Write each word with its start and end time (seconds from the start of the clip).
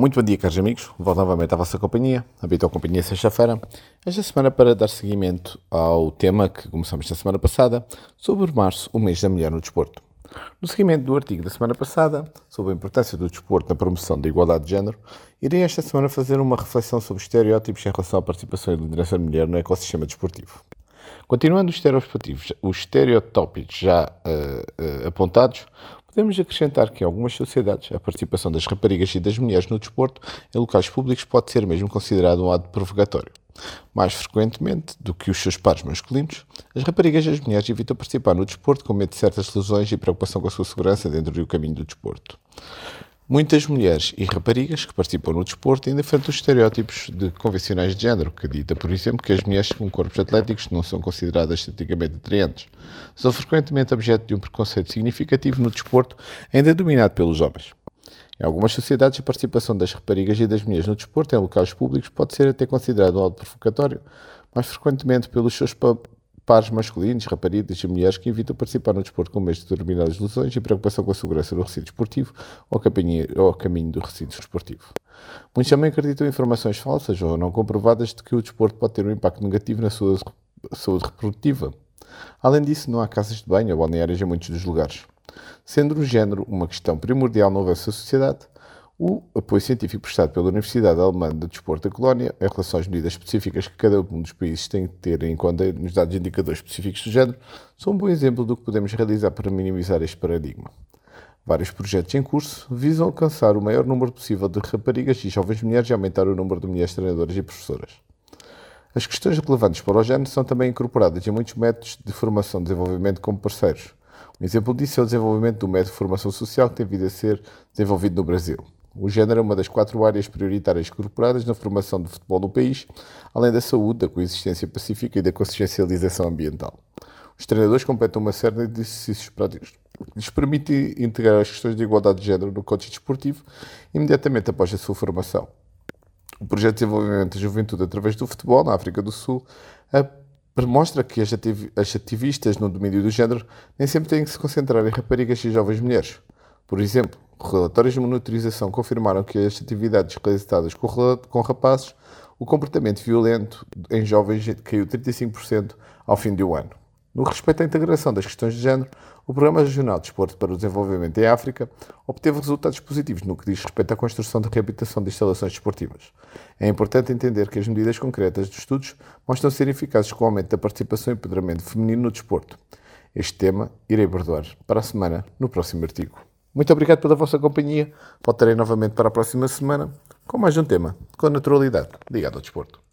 Muito 0.00 0.14
bom 0.14 0.22
dia, 0.22 0.38
caros 0.38 0.58
amigos. 0.58 0.90
Volto 0.98 1.18
novamente 1.18 1.52
à 1.52 1.58
vossa 1.58 1.78
companhia, 1.78 2.24
habitual 2.40 2.70
companhia 2.70 3.02
sexta-feira. 3.02 3.60
Esta 4.06 4.22
semana 4.22 4.50
para 4.50 4.74
dar 4.74 4.88
seguimento 4.88 5.60
ao 5.70 6.10
tema 6.10 6.48
que 6.48 6.70
começamos 6.70 7.10
na 7.10 7.14
semana 7.14 7.38
passada, 7.38 7.84
sobre 8.16 8.50
março, 8.50 8.88
o 8.94 8.98
mês 8.98 9.20
da 9.20 9.28
mulher 9.28 9.50
no 9.50 9.60
desporto. 9.60 10.02
No 10.58 10.66
seguimento 10.66 11.04
do 11.04 11.14
artigo 11.14 11.44
da 11.44 11.50
semana 11.50 11.74
passada, 11.74 12.24
sobre 12.48 12.72
a 12.72 12.74
importância 12.76 13.18
do 13.18 13.28
desporto 13.28 13.68
na 13.68 13.74
promoção 13.74 14.18
da 14.18 14.26
igualdade 14.26 14.64
de 14.64 14.70
género, 14.70 14.98
irei 15.42 15.60
esta 15.60 15.82
semana 15.82 16.08
fazer 16.08 16.40
uma 16.40 16.56
reflexão 16.56 16.98
sobre 16.98 17.22
estereótipos 17.22 17.84
em 17.84 17.90
relação 17.90 18.20
à 18.20 18.22
participação 18.22 18.72
e 18.72 18.78
liderança 18.78 19.18
da 19.18 19.22
mulher 19.22 19.46
no 19.46 19.58
ecossistema 19.58 20.06
desportivo. 20.06 20.64
Continuando 21.28 21.70
os 21.70 21.76
estereótipos, 21.76 22.52
os 22.62 22.78
estereotópicos 22.78 23.76
já 23.76 24.10
uh, 24.26 25.04
uh, 25.04 25.08
apontados, 25.08 25.66
Podemos 26.12 26.38
acrescentar 26.40 26.90
que 26.90 27.04
em 27.04 27.06
algumas 27.06 27.34
sociedades 27.34 27.92
a 27.92 28.00
participação 28.00 28.50
das 28.50 28.66
raparigas 28.66 29.14
e 29.14 29.20
das 29.20 29.38
mulheres 29.38 29.68
no 29.68 29.78
desporto 29.78 30.20
em 30.52 30.58
locais 30.58 30.88
públicos 30.88 31.24
pode 31.24 31.52
ser 31.52 31.64
mesmo 31.64 31.88
considerado 31.88 32.44
um 32.44 32.50
ato 32.50 32.68
provocatório. 32.68 33.32
Mais 33.94 34.14
frequentemente 34.14 34.96
do 34.98 35.14
que 35.14 35.30
os 35.30 35.38
seus 35.38 35.56
pares 35.56 35.82
masculinos, 35.84 36.44
as 36.74 36.82
raparigas 36.82 37.24
e 37.26 37.30
as 37.30 37.40
mulheres 37.40 37.68
evitam 37.68 37.96
participar 37.96 38.34
no 38.34 38.44
desporto 38.44 38.84
com 38.84 38.92
medo 38.92 39.10
de 39.10 39.16
certas 39.16 39.54
lesões 39.54 39.90
e 39.92 39.96
preocupação 39.96 40.40
com 40.40 40.48
a 40.48 40.50
sua 40.50 40.64
segurança 40.64 41.08
dentro 41.08 41.32
do 41.32 41.46
caminho 41.46 41.74
do 41.74 41.84
desporto. 41.84 42.38
Muitas 43.32 43.64
mulheres 43.68 44.12
e 44.18 44.24
raparigas 44.24 44.84
que 44.84 44.92
participam 44.92 45.30
no 45.32 45.44
desporto 45.44 45.88
ainda 45.88 46.00
enfrentam 46.00 46.30
os 46.30 46.34
estereótipos 46.34 47.08
de 47.14 47.30
convencionais 47.30 47.94
de 47.94 48.02
género, 48.02 48.32
que 48.32 48.48
dita, 48.48 48.74
por 48.74 48.90
exemplo, 48.90 49.22
que 49.22 49.32
as 49.32 49.40
mulheres 49.44 49.70
com 49.70 49.88
corpos 49.88 50.18
atléticos 50.18 50.68
não 50.68 50.82
são 50.82 51.00
consideradas 51.00 51.60
esteticamente 51.60 52.16
atraentes. 52.16 52.66
São 53.14 53.30
frequentemente 53.30 53.94
objeto 53.94 54.26
de 54.26 54.34
um 54.34 54.40
preconceito 54.40 54.92
significativo 54.92 55.62
no 55.62 55.70
desporto, 55.70 56.16
ainda 56.52 56.74
dominado 56.74 57.14
pelos 57.14 57.40
homens. 57.40 57.72
Em 58.40 58.44
algumas 58.44 58.72
sociedades, 58.72 59.20
a 59.20 59.22
participação 59.22 59.76
das 59.76 59.92
raparigas 59.92 60.40
e 60.40 60.48
das 60.48 60.64
mulheres 60.64 60.88
no 60.88 60.96
desporto 60.96 61.32
em 61.32 61.38
locais 61.38 61.72
públicos 61.72 62.08
pode 62.08 62.34
ser 62.34 62.48
até 62.48 62.66
considerado 62.66 63.20
algo 63.20 63.36
provocatório, 63.36 64.00
mais 64.52 64.66
frequentemente 64.66 65.28
pelos 65.28 65.54
seus 65.54 65.72
pares 66.50 66.68
masculinos, 66.68 67.26
raparigas 67.26 67.78
e 67.78 67.86
mulheres 67.86 68.18
que 68.18 68.28
evitam 68.28 68.56
participar 68.56 68.92
no 68.92 69.04
desporto 69.04 69.30
com 69.30 69.38
medo 69.38 69.54
de 69.54 69.66
determinadas 69.68 70.18
lesões 70.18 70.56
e 70.56 70.60
preocupação 70.60 71.04
com 71.04 71.12
a 71.12 71.14
segurança 71.14 71.54
do 71.54 71.62
recinto 71.62 71.92
esportivo 71.92 72.34
ou, 72.68 72.82
ou 73.36 73.54
caminho 73.54 73.92
do 73.92 74.00
recinto 74.00 74.36
esportivo. 74.36 74.82
Muitos 75.54 75.70
também 75.70 75.90
acreditam 75.90 76.26
em 76.26 76.30
informações 76.30 76.76
falsas 76.76 77.22
ou 77.22 77.38
não 77.38 77.52
comprovadas 77.52 78.08
de 78.08 78.24
que 78.24 78.34
o 78.34 78.42
desporto 78.42 78.74
pode 78.74 78.94
ter 78.94 79.06
um 79.06 79.12
impacto 79.12 79.40
negativo 79.44 79.80
na 79.80 79.90
sua 79.90 80.18
saúde 80.72 81.04
reprodutiva. 81.04 81.72
Além 82.42 82.62
disso, 82.62 82.90
não 82.90 83.00
há 83.00 83.06
casas 83.06 83.36
de 83.36 83.46
banho 83.46 83.70
ou 83.70 83.78
balneários 83.78 84.20
em 84.20 84.24
muitos 84.24 84.50
dos 84.50 84.64
lugares. 84.64 85.04
Sendo 85.64 86.00
o 86.00 86.04
género 86.04 86.44
uma 86.48 86.66
questão 86.66 86.98
primordial 86.98 87.48
na 87.48 87.60
nossa 87.60 87.92
sociedade, 87.92 88.40
o 89.02 89.22
apoio 89.34 89.62
científico 89.62 90.02
prestado 90.02 90.30
pela 90.30 90.48
Universidade 90.48 91.00
Alemã 91.00 91.30
de 91.30 91.46
Desporto 91.46 91.88
da 91.88 91.94
Colónia 91.94 92.34
em 92.38 92.46
relação 92.46 92.78
às 92.78 92.86
medidas 92.86 93.14
específicas 93.14 93.66
que 93.66 93.74
cada 93.74 93.98
um 93.98 94.20
dos 94.20 94.34
países 94.34 94.68
tem 94.68 94.86
que 94.86 94.92
ter 94.96 95.22
em 95.22 95.34
conta 95.34 95.72
nos 95.72 95.94
dados 95.94 96.14
indicadores 96.14 96.58
específicos 96.58 97.04
do 97.04 97.10
género 97.10 97.38
são 97.78 97.94
um 97.94 97.96
bom 97.96 98.10
exemplo 98.10 98.44
do 98.44 98.54
que 98.54 98.62
podemos 98.62 98.92
realizar 98.92 99.30
para 99.30 99.50
minimizar 99.50 100.02
este 100.02 100.18
paradigma. 100.18 100.70
Vários 101.46 101.70
projetos 101.70 102.14
em 102.14 102.22
curso 102.22 102.66
visam 102.70 103.06
alcançar 103.06 103.56
o 103.56 103.62
maior 103.62 103.86
número 103.86 104.12
possível 104.12 104.50
de 104.50 104.60
raparigas 104.62 105.24
e 105.24 105.30
jovens 105.30 105.62
mulheres 105.62 105.88
e 105.88 105.94
aumentar 105.94 106.28
o 106.28 106.36
número 106.36 106.60
de 106.60 106.66
mulheres 106.66 106.92
treinadoras 106.92 107.34
e 107.34 107.42
professoras. 107.42 107.92
As 108.94 109.06
questões 109.06 109.38
relevantes 109.38 109.80
para 109.80 109.96
o 109.96 110.02
género 110.02 110.28
são 110.28 110.44
também 110.44 110.68
incorporadas 110.68 111.26
em 111.26 111.30
muitos 111.30 111.54
métodos 111.54 111.98
de 112.04 112.12
formação 112.12 112.60
e 112.60 112.64
desenvolvimento 112.64 113.22
como 113.22 113.38
parceiros. 113.38 113.94
Um 114.38 114.44
exemplo 114.44 114.74
disso 114.74 115.00
é 115.00 115.02
o 115.04 115.06
desenvolvimento 115.06 115.60
do 115.60 115.68
método 115.68 115.92
de 115.92 115.96
formação 115.96 116.30
social 116.30 116.68
que 116.68 116.76
tem 116.76 116.84
vindo 116.84 117.06
a 117.06 117.10
ser 117.10 117.40
desenvolvido 117.72 118.16
no 118.16 118.24
Brasil. 118.24 118.58
O 118.94 119.08
género 119.08 119.38
é 119.38 119.42
uma 119.42 119.54
das 119.54 119.68
quatro 119.68 120.04
áreas 120.04 120.26
prioritárias 120.26 120.88
incorporadas 120.88 121.44
na 121.44 121.54
formação 121.54 122.00
do 122.00 122.08
futebol 122.08 122.40
no 122.40 122.48
país, 122.48 122.86
além 123.32 123.52
da 123.52 123.60
saúde, 123.60 124.00
da 124.00 124.08
coexistência 124.08 124.66
pacífica 124.66 125.18
e 125.18 125.22
da 125.22 125.30
consciencialização 125.30 126.26
ambiental. 126.28 126.78
Os 127.38 127.46
treinadores 127.46 127.84
completam 127.84 128.20
uma 128.20 128.32
série 128.32 128.66
de 128.66 128.80
exercícios 128.80 129.28
práticos 129.28 129.70
que 129.70 129.78
lhes 130.16 130.28
permite 130.28 130.94
integrar 130.98 131.40
as 131.40 131.48
questões 131.48 131.76
de 131.76 131.82
igualdade 131.82 132.20
de 132.20 132.26
género 132.26 132.50
no 132.50 132.62
código 132.62 132.90
desportivo 132.90 133.44
imediatamente 133.94 134.50
após 134.50 134.74
a 134.74 134.76
sua 134.76 134.94
formação. 134.94 135.48
O 136.40 136.46
projeto 136.46 136.76
de 136.76 136.84
desenvolvimento 136.84 137.34
da 137.34 137.40
juventude 137.40 137.82
através 137.82 138.16
do 138.16 138.26
futebol 138.26 138.64
na 138.64 138.74
África 138.74 139.00
do 139.00 139.12
Sul 139.12 139.44
mostra 140.66 141.04
que 141.04 141.20
as 141.20 141.94
ativistas 141.94 142.58
no 142.58 142.68
domínio 142.68 143.02
do 143.02 143.10
género 143.10 143.46
nem 143.78 143.86
sempre 143.86 144.08
têm 144.08 144.24
que 144.24 144.30
se 144.30 144.38
concentrar 144.38 144.86
em 144.86 144.90
raparigas 144.90 145.42
e 145.44 145.50
jovens 145.50 145.80
mulheres. 145.80 146.18
Por 146.66 146.80
exemplo, 146.80 147.18
relatórios 147.42 147.94
de 147.94 148.00
monitorização 148.00 148.70
confirmaram 148.70 149.22
que 149.22 149.38
as 149.38 149.60
atividades 149.60 150.16
realizadas 150.22 150.74
com 150.74 151.40
rapazes, 151.40 151.94
o 152.38 152.46
comportamento 152.46 153.02
violento 153.02 153.66
em 153.90 154.04
jovens 154.04 154.46
caiu 154.64 154.86
35% 154.86 155.74
ao 156.06 156.16
fim 156.16 156.34
de 156.34 156.42
um 156.42 156.54
ano. 156.54 156.70
No 157.14 157.24
respeito 157.24 157.62
à 157.62 157.66
integração 157.66 158.14
das 158.14 158.24
questões 158.24 158.54
de 158.54 158.60
género, 158.60 158.88
o 159.26 159.34
Programa 159.34 159.60
Regional 159.60 159.96
de 159.96 160.02
Desporto 160.02 160.36
para 160.36 160.52
o 160.52 160.56
Desenvolvimento 160.56 161.18
em 161.18 161.26
África 161.26 161.68
obteve 162.06 162.38
resultados 162.38 162.78
positivos 162.78 163.22
no 163.22 163.36
que 163.36 163.46
diz 163.46 163.62
respeito 163.62 163.92
à 163.92 163.96
construção 163.96 164.40
e 164.40 164.48
reabilitação 164.52 165.02
de 165.02 165.08
instalações 165.08 165.52
desportivas. 165.52 166.12
É 166.58 166.68
importante 166.68 167.12
entender 167.12 167.48
que 167.48 167.58
as 167.58 167.66
medidas 167.66 167.98
concretas 167.98 168.48
dos 168.48 168.58
estudos 168.58 168.96
mostram 169.26 169.50
ser 169.50 169.66
eficazes 169.66 170.12
com 170.12 170.24
o 170.24 170.28
aumento 170.28 170.50
da 170.50 170.58
participação 170.58 171.12
e 171.12 171.16
empoderamento 171.16 171.62
feminino 171.62 172.02
no 172.02 172.12
desporto. 172.12 172.56
Este 173.14 173.34
tema 173.34 173.72
irei 173.88 174.04
abordar 174.04 174.46
para 174.66 174.78
a 174.78 174.82
semana 174.82 175.24
no 175.38 175.48
próximo 175.48 175.82
artigo. 175.82 176.29
Muito 176.54 176.72
obrigado 176.72 177.00
pela 177.00 177.14
vossa 177.14 177.38
companhia. 177.38 177.92
Voltarei 178.24 178.54
novamente 178.54 178.92
para 178.92 179.08
a 179.08 179.10
próxima 179.10 179.46
semana 179.48 179.90
com 180.26 180.38
mais 180.38 180.56
um 180.56 180.64
tema, 180.64 180.96
com 181.16 181.28
naturalidade, 181.28 181.88
ligado 182.10 182.36
ao 182.36 182.40
desporto. 182.40 182.89